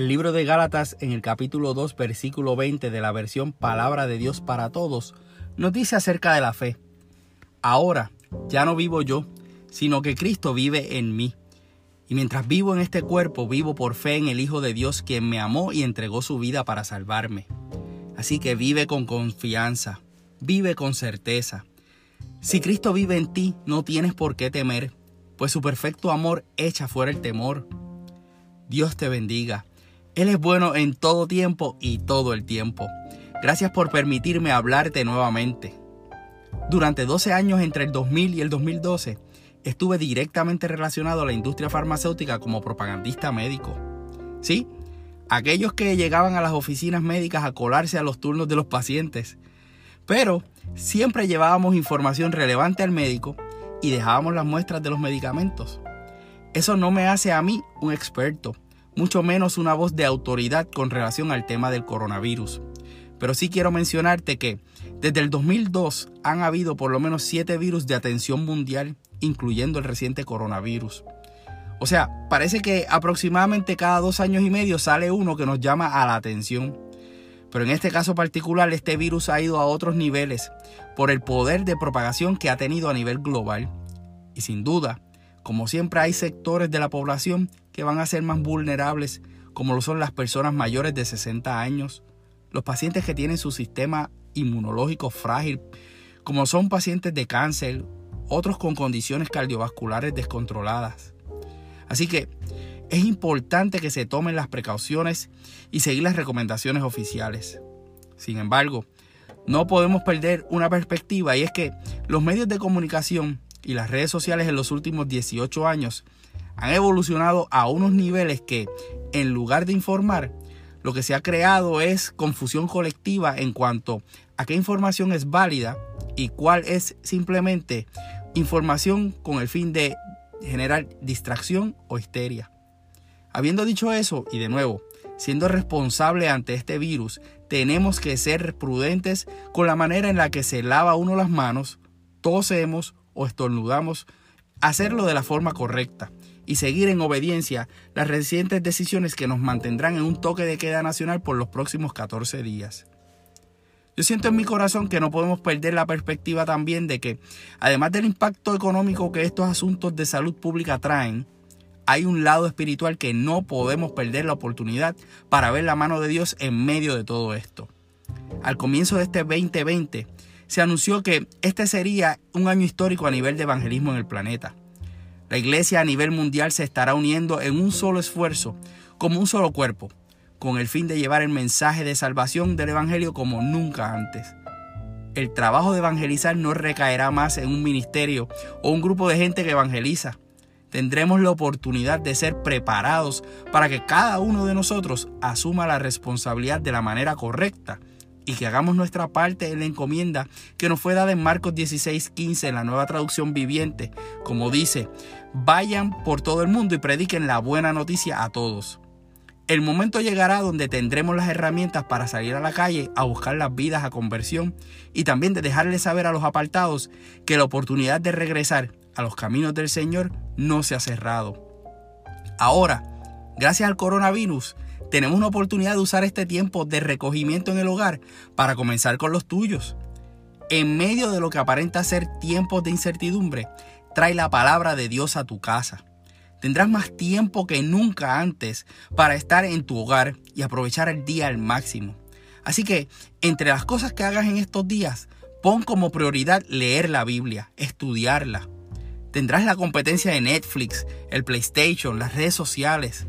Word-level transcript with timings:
El 0.00 0.08
libro 0.08 0.32
de 0.32 0.46
Gálatas 0.46 0.96
en 1.00 1.12
el 1.12 1.20
capítulo 1.20 1.74
2 1.74 1.94
versículo 1.94 2.56
20 2.56 2.90
de 2.90 3.00
la 3.02 3.12
versión 3.12 3.52
Palabra 3.52 4.06
de 4.06 4.16
Dios 4.16 4.40
para 4.40 4.70
Todos 4.70 5.14
nos 5.58 5.74
dice 5.74 5.94
acerca 5.94 6.32
de 6.32 6.40
la 6.40 6.54
fe. 6.54 6.78
Ahora 7.60 8.10
ya 8.48 8.64
no 8.64 8.74
vivo 8.76 9.02
yo, 9.02 9.26
sino 9.70 10.00
que 10.00 10.14
Cristo 10.14 10.54
vive 10.54 10.96
en 10.96 11.14
mí. 11.16 11.34
Y 12.08 12.14
mientras 12.14 12.48
vivo 12.48 12.74
en 12.74 12.80
este 12.80 13.02
cuerpo, 13.02 13.46
vivo 13.46 13.74
por 13.74 13.94
fe 13.94 14.16
en 14.16 14.28
el 14.28 14.40
Hijo 14.40 14.62
de 14.62 14.72
Dios, 14.72 15.02
quien 15.02 15.28
me 15.28 15.38
amó 15.38 15.70
y 15.70 15.82
entregó 15.82 16.22
su 16.22 16.38
vida 16.38 16.64
para 16.64 16.84
salvarme. 16.84 17.46
Así 18.16 18.38
que 18.38 18.54
vive 18.54 18.86
con 18.86 19.04
confianza, 19.04 20.00
vive 20.40 20.74
con 20.74 20.94
certeza. 20.94 21.66
Si 22.40 22.62
Cristo 22.62 22.94
vive 22.94 23.18
en 23.18 23.34
ti, 23.34 23.54
no 23.66 23.82
tienes 23.82 24.14
por 24.14 24.34
qué 24.34 24.50
temer, 24.50 24.94
pues 25.36 25.52
su 25.52 25.60
perfecto 25.60 26.10
amor 26.10 26.46
echa 26.56 26.88
fuera 26.88 27.12
el 27.12 27.20
temor. 27.20 27.68
Dios 28.70 28.96
te 28.96 29.10
bendiga. 29.10 29.66
Él 30.14 30.28
es 30.28 30.38
bueno 30.38 30.74
en 30.74 30.94
todo 30.94 31.26
tiempo 31.26 31.76
y 31.80 31.98
todo 31.98 32.34
el 32.34 32.44
tiempo. 32.44 32.86
Gracias 33.42 33.70
por 33.70 33.90
permitirme 33.90 34.50
hablarte 34.52 35.04
nuevamente. 35.04 35.74
Durante 36.68 37.06
12 37.06 37.32
años 37.32 37.60
entre 37.60 37.84
el 37.84 37.92
2000 37.92 38.34
y 38.34 38.40
el 38.40 38.50
2012, 38.50 39.18
estuve 39.64 39.98
directamente 39.98 40.68
relacionado 40.68 41.22
a 41.22 41.26
la 41.26 41.32
industria 41.32 41.70
farmacéutica 41.70 42.38
como 42.38 42.60
propagandista 42.60 43.32
médico. 43.32 43.76
Sí, 44.40 44.66
aquellos 45.28 45.72
que 45.72 45.96
llegaban 45.96 46.34
a 46.34 46.40
las 46.40 46.52
oficinas 46.52 47.02
médicas 47.02 47.44
a 47.44 47.52
colarse 47.52 47.98
a 47.98 48.02
los 48.02 48.18
turnos 48.20 48.48
de 48.48 48.56
los 48.56 48.66
pacientes. 48.66 49.38
Pero 50.06 50.42
siempre 50.74 51.28
llevábamos 51.28 51.74
información 51.76 52.32
relevante 52.32 52.82
al 52.82 52.90
médico 52.90 53.36
y 53.80 53.90
dejábamos 53.90 54.34
las 54.34 54.44
muestras 54.44 54.82
de 54.82 54.90
los 54.90 54.98
medicamentos. 54.98 55.80
Eso 56.52 56.76
no 56.76 56.90
me 56.90 57.06
hace 57.06 57.32
a 57.32 57.42
mí 57.42 57.62
un 57.80 57.92
experto, 57.92 58.56
mucho 58.96 59.22
menos 59.22 59.58
una 59.58 59.74
voz 59.74 59.96
de 59.96 60.04
autoridad 60.04 60.68
con 60.74 60.90
relación 60.90 61.32
al 61.32 61.46
tema 61.46 61.70
del 61.70 61.84
coronavirus. 61.84 62.60
Pero 63.18 63.34
sí 63.34 63.48
quiero 63.50 63.70
mencionarte 63.70 64.38
que 64.38 64.58
desde 65.00 65.20
el 65.20 65.30
2002 65.30 66.10
han 66.24 66.42
habido 66.42 66.76
por 66.76 66.90
lo 66.90 67.00
menos 67.00 67.22
siete 67.22 67.58
virus 67.58 67.86
de 67.86 67.94
atención 67.94 68.44
mundial, 68.44 68.96
incluyendo 69.20 69.78
el 69.78 69.84
reciente 69.84 70.24
coronavirus. 70.24 71.04
O 71.80 71.86
sea, 71.86 72.10
parece 72.28 72.60
que 72.60 72.86
aproximadamente 72.90 73.76
cada 73.76 74.00
dos 74.00 74.20
años 74.20 74.42
y 74.42 74.50
medio 74.50 74.78
sale 74.78 75.10
uno 75.10 75.36
que 75.36 75.46
nos 75.46 75.60
llama 75.60 76.02
a 76.02 76.06
la 76.06 76.14
atención. 76.14 76.78
Pero 77.50 77.64
en 77.64 77.70
este 77.70 77.90
caso 77.90 78.14
particular, 78.14 78.72
este 78.72 78.96
virus 78.96 79.28
ha 79.28 79.40
ido 79.40 79.58
a 79.58 79.66
otros 79.66 79.96
niveles 79.96 80.50
por 80.94 81.10
el 81.10 81.20
poder 81.20 81.64
de 81.64 81.76
propagación 81.76 82.36
que 82.36 82.50
ha 82.50 82.56
tenido 82.56 82.90
a 82.90 82.94
nivel 82.94 83.18
global. 83.18 83.70
Y 84.34 84.42
sin 84.42 84.62
duda, 84.62 85.00
como 85.42 85.66
siempre 85.66 86.00
hay 86.00 86.12
sectores 86.12 86.70
de 86.70 86.78
la 86.78 86.90
población 86.90 87.50
que 87.72 87.84
van 87.84 87.98
a 87.98 88.06
ser 88.06 88.22
más 88.22 88.40
vulnerables, 88.40 89.22
como 89.52 89.74
lo 89.74 89.80
son 89.80 90.00
las 90.00 90.12
personas 90.12 90.52
mayores 90.52 90.94
de 90.94 91.04
60 91.04 91.60
años, 91.60 92.02
los 92.50 92.62
pacientes 92.62 93.04
que 93.04 93.14
tienen 93.14 93.38
su 93.38 93.50
sistema 93.50 94.10
inmunológico 94.34 95.10
frágil, 95.10 95.60
como 96.24 96.46
son 96.46 96.68
pacientes 96.68 97.14
de 97.14 97.26
cáncer, 97.26 97.84
otros 98.28 98.58
con 98.58 98.74
condiciones 98.74 99.28
cardiovasculares 99.28 100.14
descontroladas. 100.14 101.14
Así 101.88 102.06
que 102.06 102.28
es 102.90 103.04
importante 103.04 103.80
que 103.80 103.90
se 103.90 104.06
tomen 104.06 104.36
las 104.36 104.48
precauciones 104.48 105.30
y 105.70 105.80
seguir 105.80 106.02
las 106.02 106.16
recomendaciones 106.16 106.82
oficiales. 106.82 107.60
Sin 108.16 108.38
embargo, 108.38 108.84
no 109.46 109.66
podemos 109.66 110.02
perder 110.02 110.46
una 110.50 110.68
perspectiva 110.68 111.36
y 111.36 111.42
es 111.42 111.50
que 111.50 111.72
los 112.06 112.22
medios 112.22 112.48
de 112.48 112.58
comunicación 112.58 113.40
y 113.64 113.74
las 113.74 113.90
redes 113.90 114.10
sociales 114.10 114.48
en 114.48 114.56
los 114.56 114.70
últimos 114.70 115.08
18 115.08 115.66
años 115.66 116.04
han 116.56 116.72
evolucionado 116.72 117.48
a 117.50 117.68
unos 117.68 117.92
niveles 117.92 118.40
que, 118.40 118.68
en 119.12 119.30
lugar 119.30 119.66
de 119.66 119.72
informar, 119.72 120.32
lo 120.82 120.92
que 120.92 121.02
se 121.02 121.14
ha 121.14 121.20
creado 121.20 121.80
es 121.80 122.10
confusión 122.10 122.68
colectiva 122.68 123.36
en 123.36 123.52
cuanto 123.52 124.02
a 124.36 124.46
qué 124.46 124.54
información 124.54 125.12
es 125.12 125.28
válida 125.30 125.76
y 126.16 126.28
cuál 126.28 126.64
es 126.66 126.96
simplemente 127.02 127.86
información 128.34 129.12
con 129.22 129.40
el 129.40 129.48
fin 129.48 129.72
de 129.72 129.96
generar 130.42 130.88
distracción 131.02 131.76
o 131.88 131.98
histeria. 131.98 132.50
Habiendo 133.32 133.64
dicho 133.64 133.92
eso, 133.92 134.24
y 134.32 134.38
de 134.38 134.48
nuevo, 134.48 134.82
siendo 135.16 135.48
responsable 135.48 136.28
ante 136.28 136.54
este 136.54 136.78
virus, 136.78 137.20
tenemos 137.48 138.00
que 138.00 138.16
ser 138.16 138.56
prudentes 138.56 139.28
con 139.52 139.66
la 139.66 139.76
manera 139.76 140.08
en 140.08 140.16
la 140.16 140.30
que 140.30 140.42
se 140.42 140.62
lava 140.62 140.96
uno 140.96 141.14
las 141.14 141.28
manos, 141.28 141.78
tosemos 142.20 142.94
o 143.20 143.26
estornudamos, 143.26 144.06
hacerlo 144.62 145.04
de 145.04 145.12
la 145.12 145.22
forma 145.22 145.52
correcta 145.52 146.10
y 146.46 146.56
seguir 146.56 146.88
en 146.88 147.02
obediencia 147.02 147.68
las 147.94 148.08
recientes 148.08 148.62
decisiones 148.62 149.14
que 149.14 149.28
nos 149.28 149.38
mantendrán 149.38 149.96
en 149.96 150.04
un 150.04 150.18
toque 150.18 150.46
de 150.46 150.56
queda 150.56 150.82
nacional 150.82 151.20
por 151.20 151.36
los 151.36 151.48
próximos 151.48 151.92
14 151.92 152.42
días. 152.42 152.86
Yo 153.94 154.04
siento 154.04 154.28
en 154.28 154.36
mi 154.36 154.44
corazón 154.44 154.88
que 154.88 155.00
no 155.00 155.10
podemos 155.10 155.38
perder 155.42 155.74
la 155.74 155.84
perspectiva 155.84 156.46
también 156.46 156.86
de 156.86 156.98
que, 156.98 157.18
además 157.58 157.92
del 157.92 158.06
impacto 158.06 158.54
económico 158.54 159.12
que 159.12 159.20
estos 159.20 159.50
asuntos 159.50 159.94
de 159.94 160.06
salud 160.06 160.34
pública 160.34 160.78
traen, 160.78 161.26
hay 161.84 162.06
un 162.06 162.24
lado 162.24 162.46
espiritual 162.46 162.96
que 162.96 163.12
no 163.12 163.42
podemos 163.42 163.92
perder 163.92 164.24
la 164.24 164.32
oportunidad 164.32 164.96
para 165.28 165.50
ver 165.50 165.64
la 165.64 165.76
mano 165.76 166.00
de 166.00 166.08
Dios 166.08 166.36
en 166.38 166.64
medio 166.64 166.96
de 166.96 167.04
todo 167.04 167.34
esto. 167.34 167.68
Al 168.42 168.56
comienzo 168.56 168.96
de 168.96 169.02
este 169.02 169.24
2020 169.24 170.06
se 170.50 170.60
anunció 170.60 171.04
que 171.04 171.28
este 171.42 171.68
sería 171.68 172.18
un 172.34 172.48
año 172.48 172.64
histórico 172.64 173.06
a 173.06 173.12
nivel 173.12 173.36
de 173.36 173.44
evangelismo 173.44 173.92
en 173.92 173.98
el 173.98 174.04
planeta. 174.04 174.56
La 175.28 175.38
iglesia 175.38 175.80
a 175.80 175.84
nivel 175.84 176.10
mundial 176.10 176.50
se 176.50 176.64
estará 176.64 176.96
uniendo 176.96 177.40
en 177.40 177.60
un 177.60 177.70
solo 177.70 178.00
esfuerzo, 178.00 178.56
como 178.98 179.20
un 179.20 179.28
solo 179.28 179.52
cuerpo, 179.52 179.90
con 180.40 180.58
el 180.58 180.66
fin 180.66 180.88
de 180.88 180.98
llevar 180.98 181.22
el 181.22 181.28
mensaje 181.28 181.84
de 181.84 181.94
salvación 181.94 182.56
del 182.56 182.70
Evangelio 182.70 183.14
como 183.14 183.40
nunca 183.42 183.94
antes. 183.94 184.34
El 185.14 185.32
trabajo 185.32 185.70
de 185.70 185.78
evangelizar 185.78 186.34
no 186.34 186.52
recaerá 186.52 187.12
más 187.12 187.38
en 187.38 187.46
un 187.46 187.62
ministerio 187.62 188.26
o 188.64 188.72
un 188.72 188.80
grupo 188.80 189.08
de 189.08 189.18
gente 189.18 189.44
que 189.44 189.52
evangeliza. 189.52 190.18
Tendremos 190.68 191.20
la 191.20 191.30
oportunidad 191.30 192.00
de 192.00 192.16
ser 192.16 192.42
preparados 192.42 193.22
para 193.52 193.68
que 193.68 193.86
cada 193.86 194.18
uno 194.18 194.46
de 194.46 194.54
nosotros 194.54 195.06
asuma 195.22 195.68
la 195.68 195.78
responsabilidad 195.78 196.60
de 196.60 196.72
la 196.72 196.82
manera 196.82 197.14
correcta 197.14 197.78
y 198.26 198.34
que 198.34 198.46
hagamos 198.46 198.76
nuestra 198.76 199.08
parte 199.08 199.50
en 199.50 199.60
la 199.60 199.64
encomienda 199.64 200.28
que 200.56 200.68
nos 200.68 200.80
fue 200.80 200.94
dada 200.94 201.12
en 201.12 201.22
Marcos 201.22 201.54
16:15 201.54 202.48
en 202.48 202.54
la 202.54 202.64
nueva 202.64 202.86
traducción 202.86 203.34
viviente, 203.34 203.90
como 204.24 204.50
dice, 204.50 204.88
vayan 205.32 206.02
por 206.04 206.20
todo 206.20 206.42
el 206.42 206.48
mundo 206.48 206.74
y 206.74 206.78
prediquen 206.78 207.26
la 207.26 207.38
buena 207.38 207.72
noticia 207.72 208.22
a 208.22 208.30
todos. 208.30 208.80
El 209.50 209.62
momento 209.62 210.00
llegará 210.00 210.42
donde 210.42 210.68
tendremos 210.68 211.16
las 211.16 211.28
herramientas 211.28 211.82
para 211.82 212.06
salir 212.06 212.36
a 212.36 212.40
la 212.40 212.52
calle 212.52 212.88
a 212.94 213.02
buscar 213.02 213.34
las 213.34 213.52
vidas 213.52 213.82
a 213.82 213.90
conversión 213.90 214.54
y 214.92 215.02
también 215.02 215.34
de 215.34 215.42
dejarles 215.42 215.82
saber 215.82 216.06
a 216.06 216.12
los 216.12 216.22
apartados 216.22 216.88
que 217.26 217.36
la 217.36 217.42
oportunidad 217.42 218.00
de 218.00 218.12
regresar 218.12 218.70
a 218.94 219.02
los 219.02 219.16
caminos 219.16 219.52
del 219.52 219.68
Señor 219.68 220.12
no 220.36 220.62
se 220.62 220.76
ha 220.76 220.80
cerrado. 220.80 221.50
Ahora, 222.38 222.84
gracias 223.38 223.68
al 223.68 223.76
coronavirus, 223.76 224.54
tenemos 224.90 225.16
una 225.16 225.28
oportunidad 225.28 225.72
de 225.72 225.80
usar 225.80 226.04
este 226.04 226.26
tiempo 226.26 226.64
de 226.64 226.80
recogimiento 226.80 227.52
en 227.52 227.58
el 227.58 227.68
hogar 227.68 228.00
para 228.34 228.56
comenzar 228.56 228.98
con 228.98 229.12
los 229.12 229.26
tuyos. 229.26 229.76
En 230.50 230.76
medio 230.76 231.10
de 231.12 231.20
lo 231.20 231.30
que 231.30 231.38
aparenta 231.38 231.84
ser 231.84 232.06
tiempos 232.18 232.64
de 232.64 232.70
incertidumbre, 232.70 233.48
trae 233.94 234.14
la 234.14 234.30
palabra 234.30 234.74
de 234.74 234.88
Dios 234.88 235.16
a 235.16 235.24
tu 235.24 235.40
casa. 235.40 235.84
Tendrás 236.40 236.68
más 236.68 236.96
tiempo 236.96 237.46
que 237.46 237.62
nunca 237.62 238.18
antes 238.18 238.66
para 238.96 239.14
estar 239.14 239.44
en 239.44 239.62
tu 239.62 239.78
hogar 239.78 240.16
y 240.34 240.42
aprovechar 240.42 240.88
el 240.88 241.04
día 241.04 241.28
al 241.28 241.38
máximo. 241.38 241.94
Así 242.44 242.64
que, 242.64 242.88
entre 243.20 243.50
las 243.50 243.64
cosas 243.64 243.92
que 243.92 244.04
hagas 244.04 244.26
en 244.26 244.38
estos 244.38 244.66
días, 244.66 245.08
pon 245.42 245.62
como 245.62 245.90
prioridad 245.90 246.42
leer 246.48 246.88
la 246.90 247.04
Biblia, 247.04 247.52
estudiarla. 247.56 248.48
Tendrás 249.12 249.44
la 249.44 249.56
competencia 249.56 250.12
de 250.12 250.20
Netflix, 250.20 250.86
el 251.10 251.24
PlayStation, 251.24 251.98
las 251.98 252.14
redes 252.14 252.34
sociales. 252.34 253.06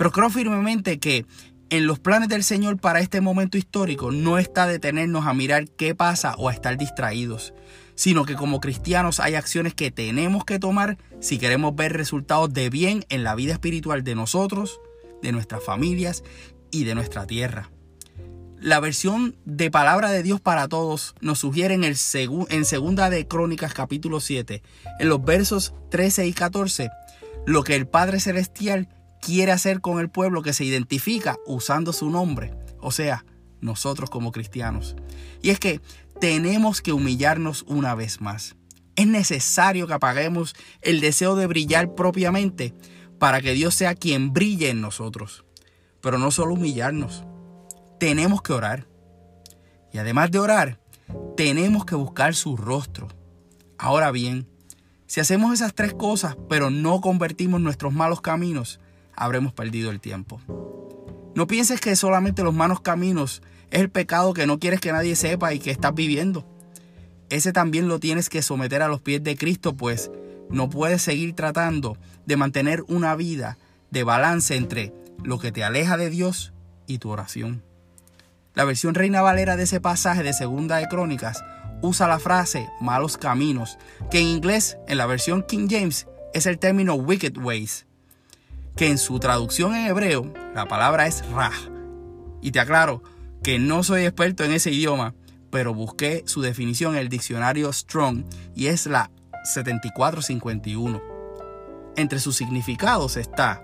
Pero 0.00 0.12
creo 0.12 0.30
firmemente 0.30 0.98
que 0.98 1.26
en 1.68 1.86
los 1.86 1.98
planes 1.98 2.30
del 2.30 2.42
Señor 2.42 2.80
para 2.80 3.00
este 3.00 3.20
momento 3.20 3.58
histórico 3.58 4.10
no 4.10 4.38
está 4.38 4.66
detenernos 4.66 5.26
a 5.26 5.34
mirar 5.34 5.68
qué 5.68 5.94
pasa 5.94 6.36
o 6.38 6.48
a 6.48 6.54
estar 6.54 6.78
distraídos, 6.78 7.52
sino 7.96 8.24
que 8.24 8.34
como 8.34 8.60
cristianos 8.60 9.20
hay 9.20 9.34
acciones 9.34 9.74
que 9.74 9.90
tenemos 9.90 10.46
que 10.46 10.58
tomar 10.58 10.96
si 11.20 11.36
queremos 11.36 11.76
ver 11.76 11.92
resultados 11.92 12.50
de 12.54 12.70
bien 12.70 13.04
en 13.10 13.24
la 13.24 13.34
vida 13.34 13.52
espiritual 13.52 14.02
de 14.02 14.14
nosotros, 14.14 14.80
de 15.20 15.32
nuestras 15.32 15.62
familias 15.62 16.24
y 16.70 16.84
de 16.84 16.94
nuestra 16.94 17.26
tierra. 17.26 17.70
La 18.58 18.80
versión 18.80 19.36
de 19.44 19.70
Palabra 19.70 20.10
de 20.10 20.22
Dios 20.22 20.40
para 20.40 20.66
Todos 20.66 21.14
nos 21.20 21.40
sugiere 21.40 21.74
en, 21.74 21.84
en 21.84 22.64
Segunda 22.64 23.10
de 23.10 23.28
Crónicas 23.28 23.74
capítulo 23.74 24.20
7, 24.20 24.62
en 24.98 25.08
los 25.10 25.22
versos 25.22 25.74
13 25.90 26.26
y 26.26 26.32
14, 26.32 26.88
lo 27.44 27.64
que 27.64 27.76
el 27.76 27.86
Padre 27.86 28.18
Celestial 28.18 28.88
quiere 29.20 29.52
hacer 29.52 29.80
con 29.80 30.00
el 30.00 30.10
pueblo 30.10 30.42
que 30.42 30.52
se 30.52 30.64
identifica 30.64 31.38
usando 31.46 31.92
su 31.92 32.10
nombre, 32.10 32.54
o 32.80 32.90
sea, 32.90 33.24
nosotros 33.60 34.10
como 34.10 34.32
cristianos. 34.32 34.96
Y 35.42 35.50
es 35.50 35.58
que 35.58 35.80
tenemos 36.20 36.82
que 36.82 36.92
humillarnos 36.92 37.64
una 37.66 37.94
vez 37.94 38.20
más. 38.20 38.56
Es 38.96 39.06
necesario 39.06 39.86
que 39.86 39.94
apaguemos 39.94 40.54
el 40.82 41.00
deseo 41.00 41.36
de 41.36 41.46
brillar 41.46 41.94
propiamente 41.94 42.74
para 43.18 43.40
que 43.40 43.52
Dios 43.52 43.74
sea 43.74 43.94
quien 43.94 44.32
brille 44.32 44.70
en 44.70 44.80
nosotros. 44.80 45.44
Pero 46.00 46.18
no 46.18 46.30
solo 46.30 46.54
humillarnos, 46.54 47.24
tenemos 47.98 48.42
que 48.42 48.52
orar. 48.52 48.86
Y 49.92 49.98
además 49.98 50.30
de 50.30 50.38
orar, 50.38 50.80
tenemos 51.36 51.84
que 51.84 51.94
buscar 51.94 52.34
su 52.34 52.56
rostro. 52.56 53.08
Ahora 53.78 54.10
bien, 54.10 54.46
si 55.06 55.20
hacemos 55.20 55.52
esas 55.52 55.74
tres 55.74 55.94
cosas, 55.94 56.36
pero 56.48 56.70
no 56.70 57.00
convertimos 57.00 57.60
nuestros 57.60 57.92
malos 57.92 58.20
caminos, 58.20 58.80
habremos 59.20 59.52
perdido 59.52 59.90
el 59.90 60.00
tiempo. 60.00 60.40
No 61.34 61.46
pienses 61.46 61.80
que 61.80 61.94
solamente 61.94 62.42
los 62.42 62.54
malos 62.54 62.80
caminos 62.80 63.42
es 63.70 63.80
el 63.80 63.90
pecado 63.90 64.34
que 64.34 64.46
no 64.46 64.58
quieres 64.58 64.80
que 64.80 64.92
nadie 64.92 65.14
sepa 65.14 65.54
y 65.54 65.60
que 65.60 65.70
estás 65.70 65.94
viviendo. 65.94 66.44
Ese 67.28 67.52
también 67.52 67.86
lo 67.86 68.00
tienes 68.00 68.28
que 68.28 68.42
someter 68.42 68.82
a 68.82 68.88
los 68.88 69.00
pies 69.00 69.22
de 69.22 69.36
Cristo, 69.36 69.76
pues 69.76 70.10
no 70.48 70.68
puedes 70.68 71.02
seguir 71.02 71.34
tratando 71.36 71.96
de 72.26 72.36
mantener 72.36 72.82
una 72.88 73.14
vida 73.14 73.58
de 73.90 74.02
balance 74.02 74.56
entre 74.56 74.92
lo 75.22 75.38
que 75.38 75.52
te 75.52 75.62
aleja 75.62 75.96
de 75.96 76.10
Dios 76.10 76.52
y 76.88 76.98
tu 76.98 77.10
oración. 77.10 77.62
La 78.54 78.64
versión 78.64 78.94
Reina 78.94 79.22
Valera 79.22 79.56
de 79.56 79.62
ese 79.62 79.80
pasaje 79.80 80.24
de 80.24 80.32
Segunda 80.32 80.78
de 80.78 80.88
Crónicas 80.88 81.44
usa 81.82 82.08
la 82.08 82.18
frase 82.18 82.68
malos 82.80 83.16
caminos, 83.16 83.78
que 84.10 84.18
en 84.18 84.26
inglés, 84.26 84.76
en 84.88 84.98
la 84.98 85.06
versión 85.06 85.42
King 85.42 85.68
James, 85.70 86.08
es 86.34 86.46
el 86.46 86.58
término 86.58 86.94
wicked 86.94 87.36
ways, 87.38 87.86
que 88.80 88.88
en 88.88 88.96
su 88.96 89.20
traducción 89.20 89.74
en 89.74 89.88
hebreo 89.88 90.32
la 90.54 90.66
palabra 90.66 91.06
es 91.06 91.22
rah. 91.32 91.52
Y 92.40 92.50
te 92.50 92.60
aclaro 92.60 93.02
que 93.42 93.58
no 93.58 93.82
soy 93.82 94.06
experto 94.06 94.42
en 94.42 94.52
ese 94.52 94.70
idioma, 94.70 95.14
pero 95.50 95.74
busqué 95.74 96.22
su 96.24 96.40
definición 96.40 96.94
en 96.94 97.00
el 97.00 97.10
diccionario 97.10 97.70
Strong 97.70 98.24
y 98.54 98.68
es 98.68 98.86
la 98.86 99.10
7451. 99.44 101.02
Entre 101.94 102.20
sus 102.20 102.36
significados 102.36 103.18
está 103.18 103.62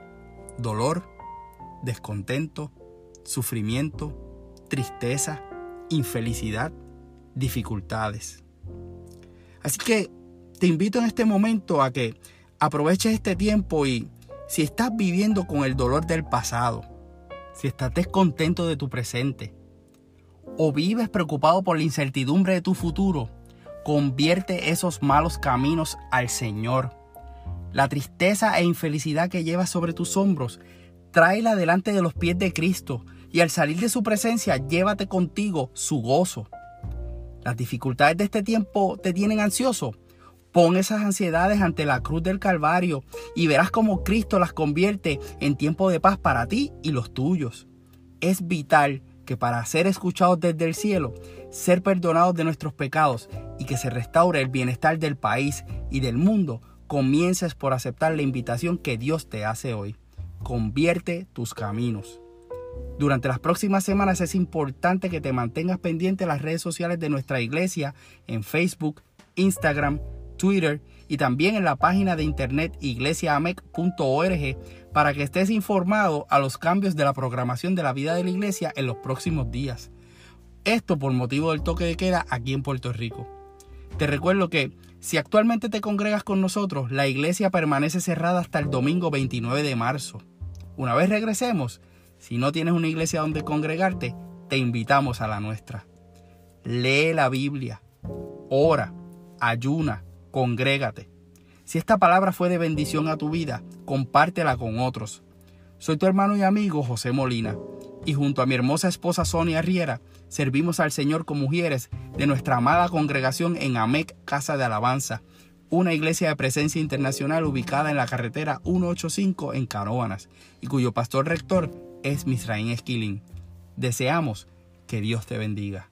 dolor, 0.58 1.08
descontento, 1.82 2.70
sufrimiento, 3.24 4.54
tristeza, 4.68 5.40
infelicidad, 5.88 6.72
dificultades. 7.34 8.44
Así 9.62 9.78
que 9.78 10.10
te 10.60 10.66
invito 10.66 10.98
en 10.98 11.06
este 11.06 11.24
momento 11.24 11.80
a 11.80 11.90
que 11.90 12.20
aproveches 12.58 13.14
este 13.14 13.34
tiempo 13.34 13.86
y 13.86 14.10
si 14.46 14.62
estás 14.62 14.90
viviendo 14.94 15.46
con 15.46 15.64
el 15.64 15.76
dolor 15.76 16.06
del 16.06 16.24
pasado, 16.24 16.82
si 17.52 17.66
estás 17.66 17.92
descontento 17.92 18.66
de 18.66 18.76
tu 18.76 18.88
presente 18.88 19.54
o 20.58 20.72
vives 20.72 21.08
preocupado 21.08 21.62
por 21.62 21.76
la 21.76 21.82
incertidumbre 21.82 22.54
de 22.54 22.62
tu 22.62 22.74
futuro, 22.74 23.30
convierte 23.84 24.70
esos 24.70 25.02
malos 25.02 25.38
caminos 25.38 25.98
al 26.10 26.28
Señor. 26.28 26.92
La 27.72 27.88
tristeza 27.88 28.58
e 28.58 28.64
infelicidad 28.64 29.28
que 29.28 29.44
llevas 29.44 29.68
sobre 29.68 29.92
tus 29.92 30.16
hombros, 30.16 30.60
tráela 31.10 31.56
delante 31.56 31.92
de 31.92 32.02
los 32.02 32.14
pies 32.14 32.38
de 32.38 32.52
Cristo 32.52 33.04
y 33.30 33.40
al 33.40 33.50
salir 33.50 33.80
de 33.80 33.88
su 33.88 34.02
presencia 34.02 34.56
llévate 34.56 35.08
contigo 35.08 35.70
su 35.74 36.00
gozo. 36.00 36.48
Las 37.44 37.56
dificultades 37.56 38.16
de 38.16 38.24
este 38.24 38.42
tiempo 38.42 38.96
te 38.96 39.12
tienen 39.12 39.40
ansioso. 39.40 39.92
Pon 40.56 40.78
esas 40.78 41.02
ansiedades 41.02 41.60
ante 41.60 41.84
la 41.84 42.00
cruz 42.00 42.22
del 42.22 42.38
Calvario 42.38 43.04
y 43.34 43.46
verás 43.46 43.70
cómo 43.70 44.02
Cristo 44.02 44.38
las 44.38 44.54
convierte 44.54 45.20
en 45.38 45.54
tiempo 45.54 45.90
de 45.90 46.00
paz 46.00 46.16
para 46.16 46.46
ti 46.46 46.72
y 46.82 46.92
los 46.92 47.12
tuyos. 47.12 47.68
Es 48.22 48.46
vital 48.48 49.02
que 49.26 49.36
para 49.36 49.62
ser 49.66 49.86
escuchados 49.86 50.40
desde 50.40 50.64
el 50.64 50.74
cielo, 50.74 51.12
ser 51.50 51.82
perdonados 51.82 52.34
de 52.34 52.44
nuestros 52.44 52.72
pecados 52.72 53.28
y 53.58 53.66
que 53.66 53.76
se 53.76 53.90
restaure 53.90 54.40
el 54.40 54.48
bienestar 54.48 54.98
del 54.98 55.18
país 55.18 55.62
y 55.90 56.00
del 56.00 56.16
mundo, 56.16 56.62
comiences 56.86 57.54
por 57.54 57.74
aceptar 57.74 58.16
la 58.16 58.22
invitación 58.22 58.78
que 58.78 58.96
Dios 58.96 59.28
te 59.28 59.44
hace 59.44 59.74
hoy. 59.74 59.96
Convierte 60.42 61.26
tus 61.34 61.52
caminos. 61.52 62.22
Durante 62.98 63.28
las 63.28 63.40
próximas 63.40 63.84
semanas 63.84 64.22
es 64.22 64.34
importante 64.34 65.10
que 65.10 65.20
te 65.20 65.34
mantengas 65.34 65.78
pendiente 65.78 66.24
de 66.24 66.28
las 66.28 66.40
redes 66.40 66.62
sociales 66.62 66.98
de 66.98 67.10
nuestra 67.10 67.42
iglesia 67.42 67.94
en 68.26 68.42
Facebook, 68.42 69.02
Instagram, 69.34 70.00
Twitter 70.36 70.80
y 71.08 71.16
también 71.16 71.54
en 71.54 71.64
la 71.64 71.76
página 71.76 72.16
de 72.16 72.24
internet 72.24 72.76
iglesiaamec.org 72.80 74.56
para 74.92 75.14
que 75.14 75.22
estés 75.22 75.50
informado 75.50 76.26
a 76.30 76.38
los 76.38 76.58
cambios 76.58 76.96
de 76.96 77.04
la 77.04 77.12
programación 77.12 77.74
de 77.74 77.82
la 77.82 77.92
vida 77.92 78.14
de 78.14 78.24
la 78.24 78.30
iglesia 78.30 78.72
en 78.76 78.86
los 78.86 78.96
próximos 78.96 79.50
días. 79.50 79.90
Esto 80.64 80.98
por 80.98 81.12
motivo 81.12 81.52
del 81.52 81.62
toque 81.62 81.84
de 81.84 81.96
queda 81.96 82.26
aquí 82.28 82.52
en 82.52 82.62
Puerto 82.62 82.92
Rico. 82.92 83.28
Te 83.98 84.06
recuerdo 84.06 84.50
que 84.50 84.72
si 85.00 85.16
actualmente 85.16 85.68
te 85.68 85.80
congregas 85.80 86.24
con 86.24 86.40
nosotros, 86.40 86.90
la 86.90 87.06
iglesia 87.06 87.50
permanece 87.50 88.00
cerrada 88.00 88.40
hasta 88.40 88.58
el 88.58 88.70
domingo 88.70 89.10
29 89.10 89.62
de 89.62 89.76
marzo. 89.76 90.22
Una 90.76 90.94
vez 90.94 91.08
regresemos, 91.08 91.80
si 92.18 92.38
no 92.38 92.50
tienes 92.50 92.74
una 92.74 92.88
iglesia 92.88 93.20
donde 93.20 93.44
congregarte, 93.44 94.14
te 94.48 94.56
invitamos 94.56 95.20
a 95.20 95.28
la 95.28 95.40
nuestra. 95.40 95.86
Lee 96.64 97.12
la 97.14 97.28
Biblia, 97.28 97.82
ora, 98.50 98.92
ayuna, 99.40 100.04
congrégate. 100.36 101.08
Si 101.64 101.78
esta 101.78 101.96
palabra 101.96 102.30
fue 102.30 102.50
de 102.50 102.58
bendición 102.58 103.08
a 103.08 103.16
tu 103.16 103.30
vida, 103.30 103.62
compártela 103.86 104.58
con 104.58 104.78
otros. 104.80 105.22
Soy 105.78 105.96
tu 105.96 106.04
hermano 106.04 106.36
y 106.36 106.42
amigo 106.42 106.82
José 106.82 107.10
Molina, 107.10 107.56
y 108.04 108.12
junto 108.12 108.42
a 108.42 108.46
mi 108.46 108.54
hermosa 108.54 108.86
esposa 108.86 109.24
Sonia 109.24 109.62
Riera, 109.62 110.02
servimos 110.28 110.78
al 110.78 110.92
Señor 110.92 111.24
con 111.24 111.40
mujeres 111.40 111.88
de 112.18 112.26
nuestra 112.26 112.58
amada 112.58 112.90
congregación 112.90 113.56
en 113.56 113.78
AMEC 113.78 114.14
Casa 114.26 114.58
de 114.58 114.64
Alabanza, 114.64 115.22
una 115.70 115.94
iglesia 115.94 116.28
de 116.28 116.36
presencia 116.36 116.82
internacional 116.82 117.44
ubicada 117.44 117.88
en 117.88 117.96
la 117.96 118.06
carretera 118.06 118.60
185 118.62 119.54
en 119.54 119.64
Caróbanas, 119.64 120.28
y 120.60 120.66
cuyo 120.66 120.92
pastor 120.92 121.28
rector 121.28 121.70
es 122.02 122.26
Misraín 122.26 122.68
Esquilín. 122.68 123.22
Deseamos 123.78 124.48
que 124.86 125.00
Dios 125.00 125.24
te 125.24 125.38
bendiga. 125.38 125.88